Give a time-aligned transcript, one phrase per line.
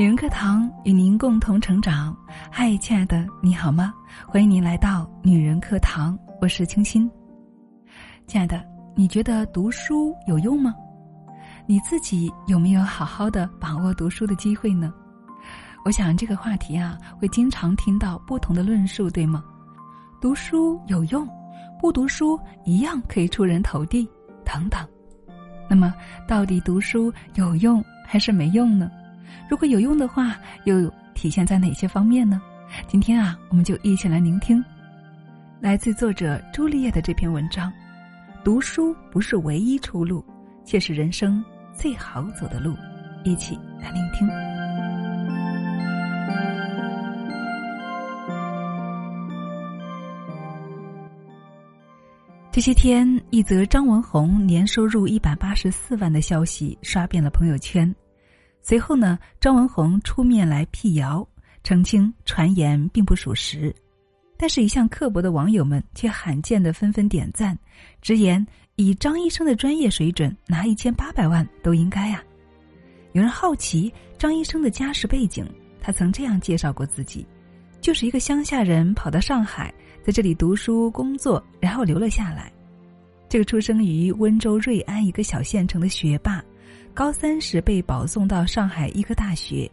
[0.00, 2.16] 女人课堂与您共同成长。
[2.50, 3.92] 嗨，亲爱的，你好吗？
[4.26, 7.06] 欢迎您来到女人课堂，我是清新。
[8.26, 10.74] 亲爱的，你觉得读书有用吗？
[11.66, 14.90] 你自己有没有好好的把握读书的机会呢？
[15.84, 19.44] 我想这个话题啊，会经常听到不同的论述，对吗？
[20.18, 21.28] 读书有用，
[21.78, 24.08] 不读书一样可以出人头地，
[24.46, 24.80] 等等。
[25.68, 25.92] 那么，
[26.26, 28.90] 到底读书有用还是没用呢？
[29.48, 32.40] 如果有用的话，又体现在哪些方面呢？
[32.86, 34.64] 今天啊，我们就一起来聆听，
[35.60, 37.72] 来自作者朱丽叶的这篇文章。
[38.44, 40.24] 读书不是唯一出路，
[40.64, 41.44] 却是人生
[41.74, 42.76] 最好走的路。
[43.24, 44.28] 一起来聆听。
[52.52, 57.94] 这些天，一则张文红年收入一百八十四万的消息刷遍了朋友圈。
[58.62, 61.26] 随后呢，张文红出面来辟谣，
[61.62, 63.74] 澄清传言并不属实。
[64.36, 67.58] 但是，一向刻薄的网友们却罕见的纷纷点赞，
[68.00, 72.22] 直言以张医生的专业水准，拿一千八百万都应该啊。
[73.12, 75.46] 有人好奇张医生的家世背景，
[75.80, 77.26] 他曾这样介绍过自己：
[77.80, 82.52] 就是一个乡下人，跑到上海，在这里读书工作，然后留了下来。
[83.28, 86.42] 这个出生于温州瑞安一个小县城的学霸。
[86.92, 89.70] 高三时被保送到上海医科大学，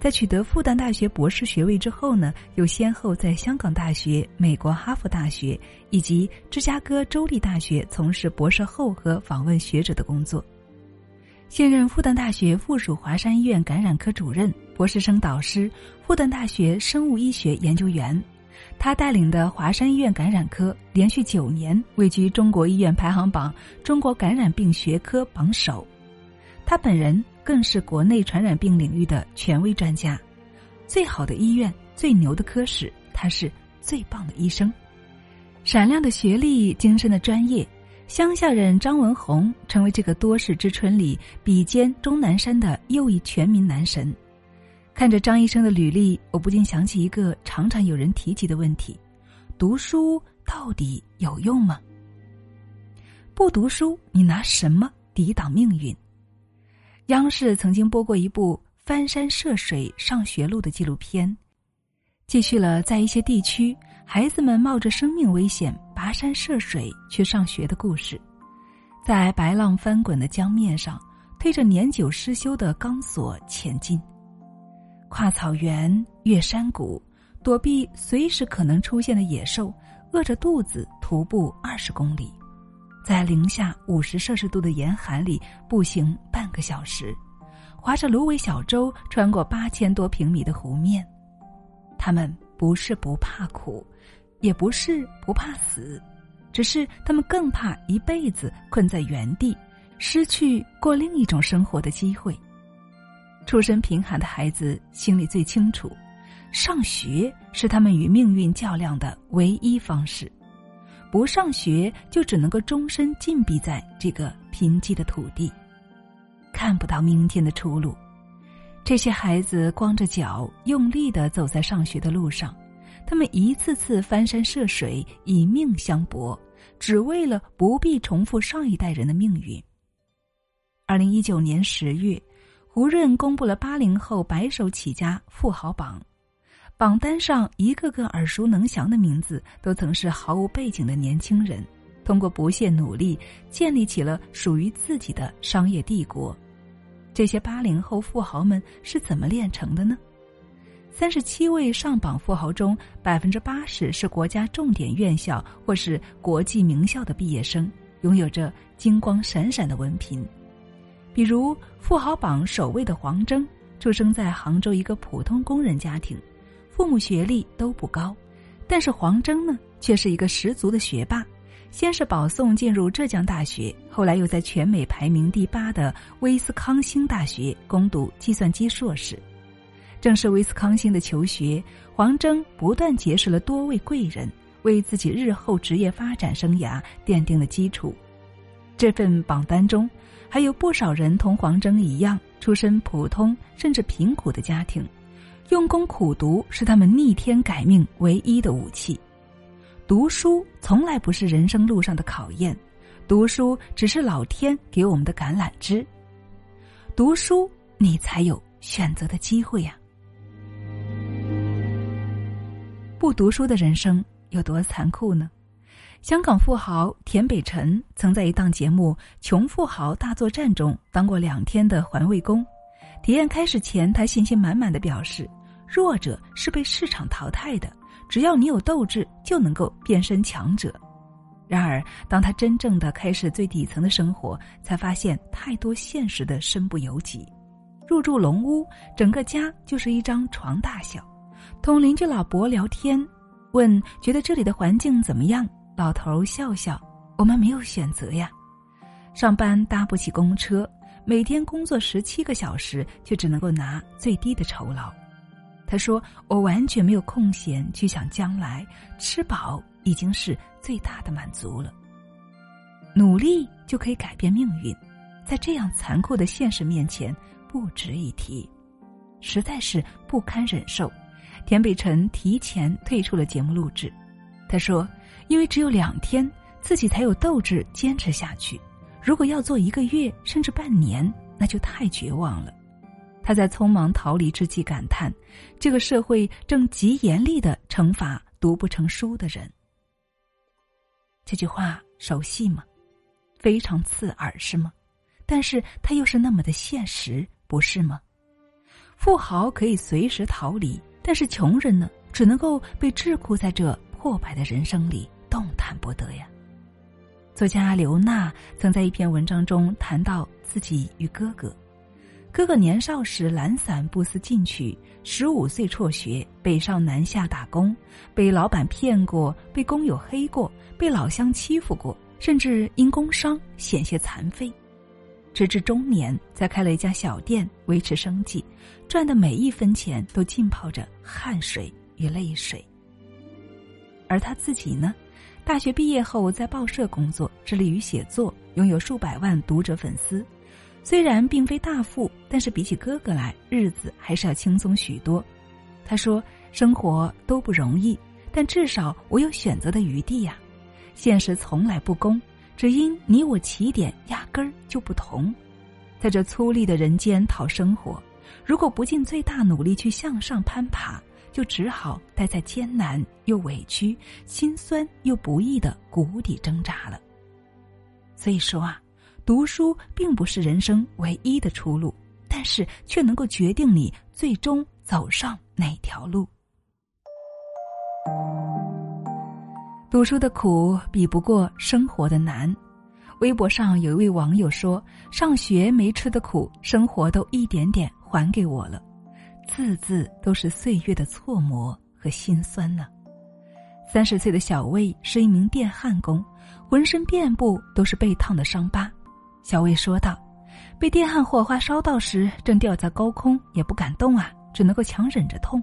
[0.00, 5.58] 在取得复旦大学博士学位之后呢，又先后在香港大学、美国哈佛大学
[5.90, 10.42] 以及芝加哥州立大学从事博士后和访问学者的工作。
[11.48, 15.70] 现任复旦大学附属华山医院感染科主任、博士生导师、
[16.06, 18.22] 复旦大学生物医学研究员。
[18.78, 23.52] 他带领的华山医院感染科连续九年位居中国医院排行榜
[23.84, 25.86] 中国感染病学科榜首。
[26.72, 30.18] 他本人更是国内传染病领域的权威专家，
[30.86, 33.52] 最好的医院、最牛的科室，他是
[33.82, 34.72] 最棒的医生。
[35.64, 37.68] 闪亮的学历、精深的专业，
[38.08, 44.10] 乡下人张文宏成为这个多事之春里比肩钟南山的又一全民男神。
[44.94, 48.98] 看着张医生的履历，我不禁想起一个常常有人提及的问题：
[49.58, 51.78] 读书到底有用吗？
[53.34, 55.94] 不读书，你拿什么抵挡命运？
[57.12, 61.36] 央视曾经播过一部翻山涉水上学路的纪录片，
[62.26, 68.18] 记叙了在一些地区孩子们冒着生命危险跋山涉水去上学的故事。
[69.04, 70.98] 在白浪翻滚的江面上，
[71.38, 74.00] 推着年久失修的钢索前进，
[75.10, 77.00] 跨草原，越山谷，
[77.44, 79.70] 躲避随时可能出现的野兽，
[80.14, 82.32] 饿着肚子徒步二十公里。
[83.04, 86.16] 在零下五十摄氏度的严寒里步行
[86.52, 87.12] 个小时，
[87.76, 91.04] 划着芦苇小舟穿过八千多平米的湖面，
[91.98, 93.84] 他们不是不怕苦，
[94.40, 96.00] 也不是不怕死，
[96.52, 99.56] 只是他们更怕一辈子困在原地，
[99.98, 102.38] 失去过另一种生活的机会。
[103.46, 105.90] 出身贫寒的孩子心里最清楚，
[106.52, 110.30] 上学是他们与命运较量的唯一方式。
[111.10, 115.52] 不上学，就只能够终身禁闭在这个贫瘠的土地，
[116.62, 117.92] 看不到明天的出路。
[118.84, 122.54] 这些孩子光着脚，用力的走在上学的路上，
[123.04, 126.40] 他们一次次翻山涉水，以命相搏，
[126.78, 129.60] 只为了不必重复上一代人的命运。
[130.86, 132.22] 二零一九年十月，
[132.68, 136.00] 胡润公布了八零后白手起家富豪榜。
[136.76, 141.66] 榜单上一个个耳熟能详的名字，都曾是毫无背景的年轻人，
[142.04, 143.18] 通过不懈努力
[143.50, 146.32] 建立起了属于自己的商业帝国。
[147.14, 149.96] 这些八零后富豪们是怎么炼成的呢？
[150.90, 157.70] 三十七位上榜富豪中，百分之八十是国家重点院校或是国际名校的毕业生，
[158.02, 160.26] 拥有着金光闪闪的文凭。
[161.14, 163.46] 比如富豪榜首位的黄峥，
[163.78, 166.16] 出生在杭州一个普通工人家庭。
[166.70, 168.16] 父母学历都不高，
[168.66, 171.22] 但是黄峥呢，却是一个十足的学霸。
[171.72, 179.18] 先是保送进入浙江大学，后来又在全美排名第八的威斯康星大学攻读计算机硕士。
[179.98, 181.64] 正是威斯康星的求学，
[181.94, 184.30] 黄峥不断结识了多位贵人，
[184.62, 187.94] 为自己日后职业发展生涯奠定了基础。
[188.76, 189.88] 这份榜单中，
[190.28, 194.86] 还有不少人同黄峥一样，出身普通甚至贫苦的家庭。
[195.48, 199.00] 用功苦读是他们逆天改命唯一的武器。
[199.86, 202.56] 读书从来不是人生路上的考验，
[203.08, 205.84] 读书只是老天给我们的橄榄枝。
[206.96, 209.76] 读书，你才有选择的机会呀。
[212.98, 215.28] 不读书的人生有多残酷呢？
[216.00, 222.44] 香港富豪田北辰曾在一档节目《穷富豪大作战》中当过两天的环卫工。
[223.02, 225.28] 体验开始前，他信心满满的表示
[225.66, 227.72] ：“弱者是被市场淘汰的，
[228.12, 230.70] 只要你有斗志，就能够变身强者。”
[231.48, 237.26] 然而，当他真正的开始最底层的生活，才发现太多现实的身不由己。
[237.88, 241.02] 入住龙屋，整个家就是一张床大小。
[241.62, 243.02] 同邻居老伯聊天，
[243.52, 245.48] 问觉得这里的环境怎么样？
[245.74, 246.78] 老头笑笑
[247.16, 248.30] ：“我们没有选择呀，
[249.14, 250.68] 上班搭不起公车，
[251.06, 254.92] 每天工作十七个小时，却只能够拿最低的酬劳。”
[255.72, 258.66] 他说：“我完全没有空闲去想将来，
[258.98, 261.72] 吃饱已经是最大的满足了。
[262.94, 264.76] 努力就可以改变命运，
[265.24, 267.16] 在这样残酷的现实面前，
[267.48, 268.46] 不值一提，
[269.22, 270.92] 实在是不堪忍受。”
[271.46, 273.90] 田北辰提前退出了节目录制，
[274.50, 274.86] 他说。
[275.28, 276.30] 因为只有两天，
[276.60, 278.60] 自己才有斗志坚持下去。
[279.02, 282.52] 如果要做一个月甚至半年，那就太绝望了。
[283.22, 285.12] 他在匆忙逃离之际感叹
[285.60, 289.50] ：“这个社会正极严厉的惩罚读不成书的人。”
[291.24, 292.64] 这句话熟悉吗？
[293.38, 294.72] 非常刺耳，是吗？
[295.24, 298.00] 但是他又是那么的现实，不是吗？
[298.96, 305.08] 富豪可以随时逃离，但是穷人呢，只能够被桎梏在这破败的人生里。
[305.30, 306.28] 动弹不得呀。
[307.34, 311.56] 作家刘娜曾在一篇文章中谈到自己与哥哥：
[312.32, 317.76] 哥哥年少时懒散不思进取，十五岁辍学，北上南下打工，
[318.14, 324.50] 被老板骗过，被工友黑过，被老乡欺负过，甚至因工伤险些残废，
[325.34, 328.42] 直至中年才开了一家小店维持生计，
[328.88, 332.64] 赚的每一分钱都浸泡着汗水与泪水。
[334.08, 334.94] 而他自己呢？
[335.44, 340.24] 大学毕业后，在报社工作，致力于写作，拥有数百万读者粉丝。
[340.82, 345.24] 虽然并非大富，但是比起哥哥来，日子还是要轻松许多。
[345.84, 347.98] 他说：“生活都不容易，
[348.32, 350.36] 但至少我有选择的余地呀。
[350.94, 352.20] 现实从来不公，
[352.56, 355.34] 只因你我起点压根儿就不同。
[356.00, 358.02] 在这粗粝的人间讨生活，
[358.44, 361.02] 如果不尽最大努力去向上攀爬。”
[361.32, 363.96] 就只好待在艰难又委屈、
[364.26, 367.00] 心酸又不易的谷底挣扎了。
[368.14, 368.81] 所以说啊，
[369.24, 371.94] 读书并不是人生唯一的出路，
[372.28, 376.26] 但是却能够决定你最终走上哪条路。
[379.90, 382.54] 读书的苦比不过生活的难。
[383.20, 384.82] 微博上有一位网友说
[385.12, 388.82] ：“上学没吃的苦，生活都一点点还给我了。”
[389.46, 392.86] 字字都是岁月的错磨和心酸呢。
[393.92, 396.24] 三十岁的小魏是一名电焊工，
[396.68, 398.91] 浑身遍布都是被烫的伤疤。
[399.42, 400.18] 小魏说道
[400.78, 405.62] ：“被电焊火花烧到时，正吊在高空，也不敢动啊，只能够强忍着痛。”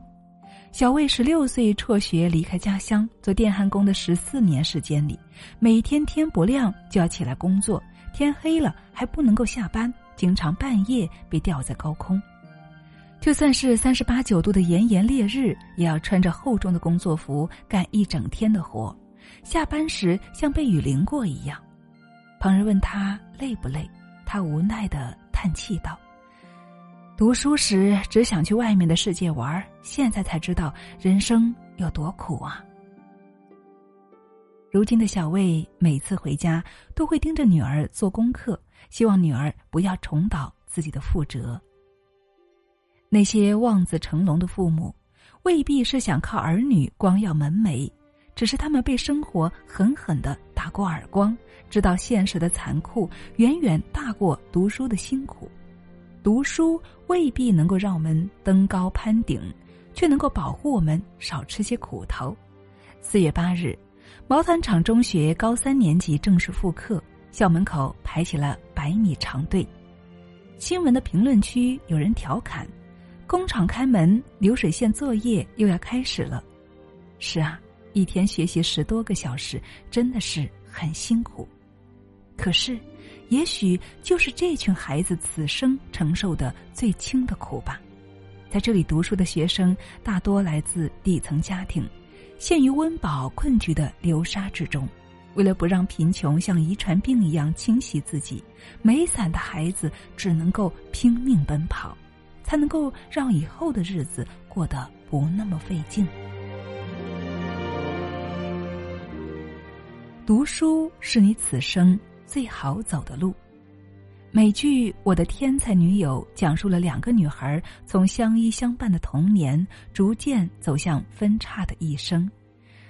[0.72, 5.20] 小魏十六岁辍学离开家乡，做电焊工的十四年时间里，
[5.58, 7.82] 每天天不亮就要起来工作，
[8.14, 12.22] 天黑了还不能够下班，经常半夜被吊在高空。
[13.20, 18.96] 就算是三十八九度的炎炎烈日，也要穿着厚重的工作服干一整天的活，
[19.44, 21.58] 下班时像被雨淋过一样。
[22.40, 23.88] 旁人问他累不累，
[24.26, 26.00] 他无奈的叹气道
[27.18, 32.64] ：“读书时只想去外面的世界玩，现在才知道人生有多苦啊。”
[34.72, 36.64] 如今的小魏每次回家
[36.96, 38.58] 都会盯着女儿做功课，
[38.90, 41.60] 希望女儿不要重蹈自己的覆辙。
[43.10, 44.96] 那些望子成龙的父母，
[45.44, 47.92] 未必是想靠儿女光耀门楣，
[48.40, 51.38] 只是他们被生活狠狠的打过耳光，
[51.70, 55.52] 知道现实的残酷远远大过读书的辛苦。
[56.24, 59.42] 读书未必能够让我们登高攀顶，
[59.94, 62.34] 却能够保护我们少吃些苦头。
[63.02, 63.78] 四月八日，
[64.26, 69.68] 毛坦厂中学高三年级正式复课，校门口排起了百米长队。
[70.60, 72.66] 新闻的评论区有人调侃。
[73.28, 76.42] 工厂开门，流水线作业又要开始了。
[77.20, 77.60] 是啊，
[78.00, 81.48] 一天学习十多个小时，真的是很辛苦。
[82.38, 82.80] 可是，
[83.28, 87.80] 也许就是这群孩子此生承受的最轻的苦吧。
[88.50, 91.88] 在这里读书的学生大多来自底层家庭，
[92.38, 94.88] 陷于温饱困局的流沙之中。
[95.36, 98.44] 为了不让贫穷像遗传病一样侵袭自己，
[98.82, 101.96] 没伞的孩子只能够拼命奔跑。
[102.42, 106.08] 才能够让以后的日子过得不那么费劲。
[110.30, 113.34] 读书是你此生最好走的路。
[114.30, 122.30] 美剧《我的天才女友》讲述了两个女孩从相依相伴的童年，逐渐走向分叉的一生。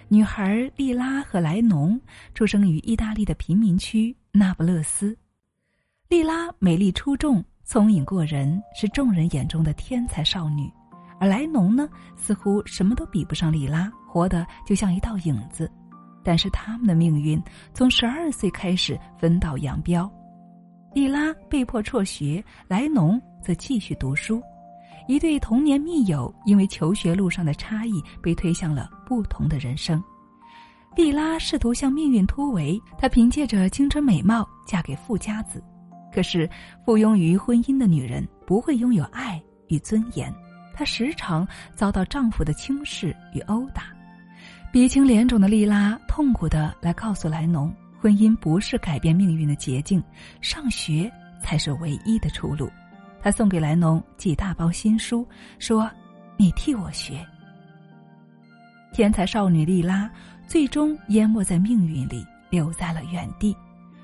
[0.10, 1.98] 女孩莉拉和莱农
[2.34, 5.17] 出生于意大利的贫民区那不勒斯。
[6.10, 10.69] 莉拉美丽出众，聪颖过人，是众人眼中的天才少女；
[11.22, 15.72] 而莱农呢，似乎什么都比不上莉拉，活得就像一道影子。
[16.24, 17.42] 但是他们的命运
[17.74, 20.12] 从十二岁开始分道扬镳，
[20.94, 24.42] 莉拉被迫辍学，莱农则继续读书。
[25.08, 30.04] 一对童年密友因为求学路上的差异被推向了不同的人生。
[30.96, 35.64] 莉拉试图向命运突围，她凭借着青春美貌嫁给富家子。
[36.12, 36.50] 可是，
[36.86, 40.34] 附庸于婚姻的女人不会拥有爱与尊严，
[40.74, 43.99] 她时常遭到丈夫的轻视与殴打。
[44.72, 50.04] 鼻青脸肿的莉拉痛苦的来告诉莱农，婚姻不是改变命运的捷径，
[50.42, 51.12] 上学
[51.42, 52.70] 才是唯一的出路。
[53.20, 55.90] 他送给莱农几大包新书，说
[56.38, 57.26] ：“你替我学。”
[58.94, 60.08] 天才少女莉拉
[60.46, 63.58] 最终淹没在命运里，留在了原地，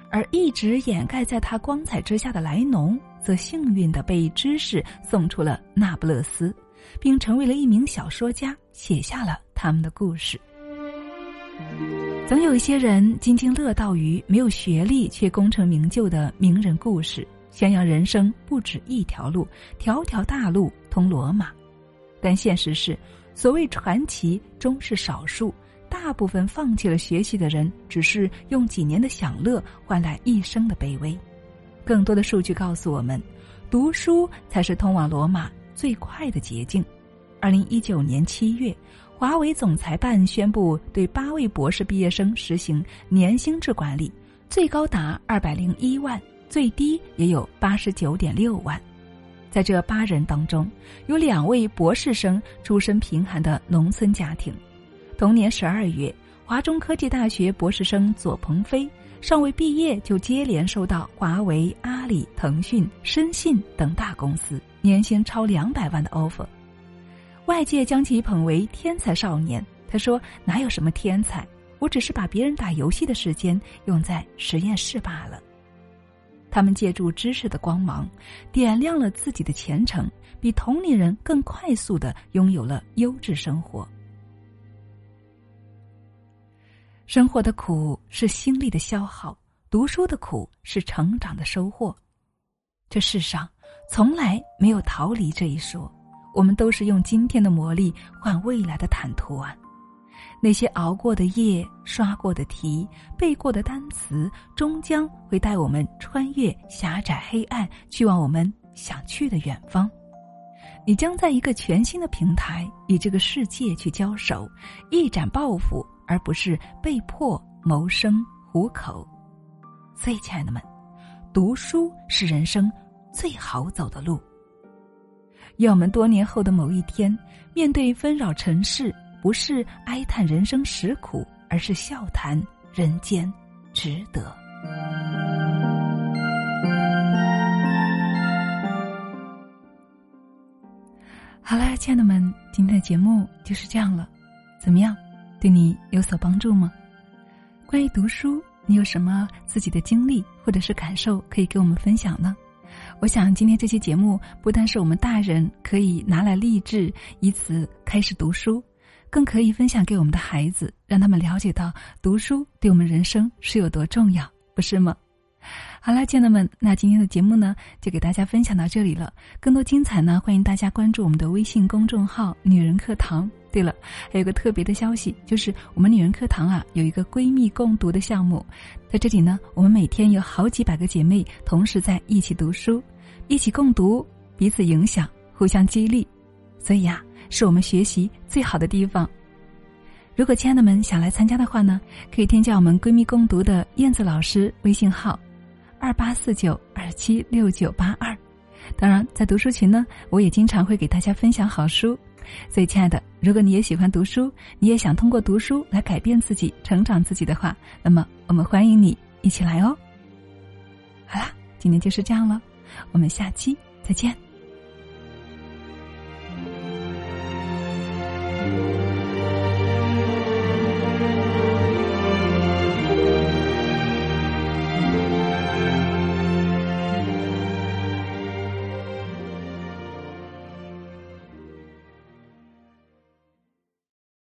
[0.09, 6.51] 而一直掩盖在她光彩之下的莱农，则幸运的被知识送出了那不勒斯，
[6.99, 10.41] 并成为了一名小说家，写下了他们的故事。
[12.27, 19.47] 总有一些人津津乐道于没有学历却功成名就的名人故事，宣扬人生不止一条路，
[19.77, 21.51] 条条大路通罗马。
[22.19, 22.97] 但现实是，
[23.35, 25.53] 所谓传奇终是少数，
[25.87, 31.15] 大部分放弃了学习的人，只是用几年的享乐换来一生的卑微。
[31.85, 33.21] 更多的数据告诉我们，
[33.69, 36.83] 读书才是通往罗马最快的捷径。
[37.39, 38.75] 二零一九年七月。
[39.17, 44.11] 华为总裁办宣布，对八位博士毕业生实行年薪制管理，
[44.49, 48.79] 最高达二百零一万，最低也有八十九点六万。
[49.49, 50.69] 在这八人当中，
[51.07, 54.53] 有两位博士生出身贫寒的农村家庭。
[55.17, 56.13] 同年十二月，
[56.45, 58.87] 华中科技大学博士生左鹏飞
[59.21, 66.45] 尚未毕业，就接连收到华为、阿里、腾讯、申信等大公司年薪超两百万的 offer。
[67.45, 69.65] 外界将其捧为天才少年。
[69.87, 71.47] 他说：“哪有什么天才？
[71.79, 75.41] 我只是把别人打游戏的时间用在实验室罢了。”
[76.51, 78.09] 他们借助知识的光芒，
[78.51, 80.09] 点亮了自己的前程，
[80.39, 83.87] 比同龄人更快速的拥有了优质生活。
[87.05, 89.37] 生活的苦是心力的消耗，
[89.69, 91.95] 读书的苦是成长的收获。
[92.89, 93.47] 这世上
[93.89, 95.89] 从来没有逃离这一说。
[96.35, 99.55] 我们都是用今天的磨砺换未来的坦途啊！
[100.41, 102.87] 那些熬过的夜、刷过的题、
[103.17, 109.89] 背过的单词，终将会带我们穿越狭窄黑暗，去往我们想去的远方。
[110.85, 114.47] 你将在一个全新的平台与这个世界去交手，
[114.91, 119.07] 一展抱负，而不是被迫谋生糊口。
[119.95, 120.61] 所以，亲爱的们，
[121.33, 122.69] 读书是人生
[123.13, 124.21] 最好走的路。
[125.57, 127.17] 愿我们多年后的某一天，
[127.53, 132.41] 面对纷扰尘世，不是哀叹人生实苦，而是笑谈
[132.73, 133.31] 人间
[133.73, 134.35] 值得。
[141.41, 144.09] 好了，亲爱的们，今天的节目就是这样了，
[144.59, 144.95] 怎么样？
[145.39, 146.71] 对你有所帮助吗？
[147.65, 152.35] 关于读书，你有什么自己的经历或者是感受可以给我们分享呢？
[153.01, 158.63] 我想，今天这期节目不单是我们大人可以拿来励志，以此开始读书，
[159.09, 161.71] 更可以分享给我们的孩子，让他们了解到
[162.01, 164.95] 读书对我们人生是有多重要，不是吗？
[165.79, 169.13] 好了，亲爱的们，那今天的节目呢，就给大家分享到这里了。
[169.39, 173.29] 更多精彩呢，欢迎大家关注我们的微信公众号“女人课堂”。
[173.55, 173.73] 对了，
[174.11, 178.45] 还有个特别的消息，就是我们女人课堂啊，有一个闺蜜共读的项目，
[178.89, 182.83] 在这里呢，我们每天有好几百个姐妹同时在一起读书，
[183.29, 186.05] 一起共读，彼此影响，互相激励，
[186.59, 189.09] 所以呀，是我们学习最好的地方。
[190.17, 191.79] 如果亲爱的们想来参加的话呢，
[192.13, 195.17] 可以添加我们闺蜜共读的燕子老师微信号。
[195.79, 198.13] 二八四九二七六九八二，
[198.75, 201.97] 当然，在读书群呢，我也经常会给大家分享好书。
[202.49, 209.77] 所以，亲爱的，如果你也喜欢读书，你也想通过读书来改变自己、成长自己的话，那么我们欢迎你一起来哦。
[211.05, 212.41] 好啦，今天就是这样了，
[212.91, 214.24] 我们下期再见。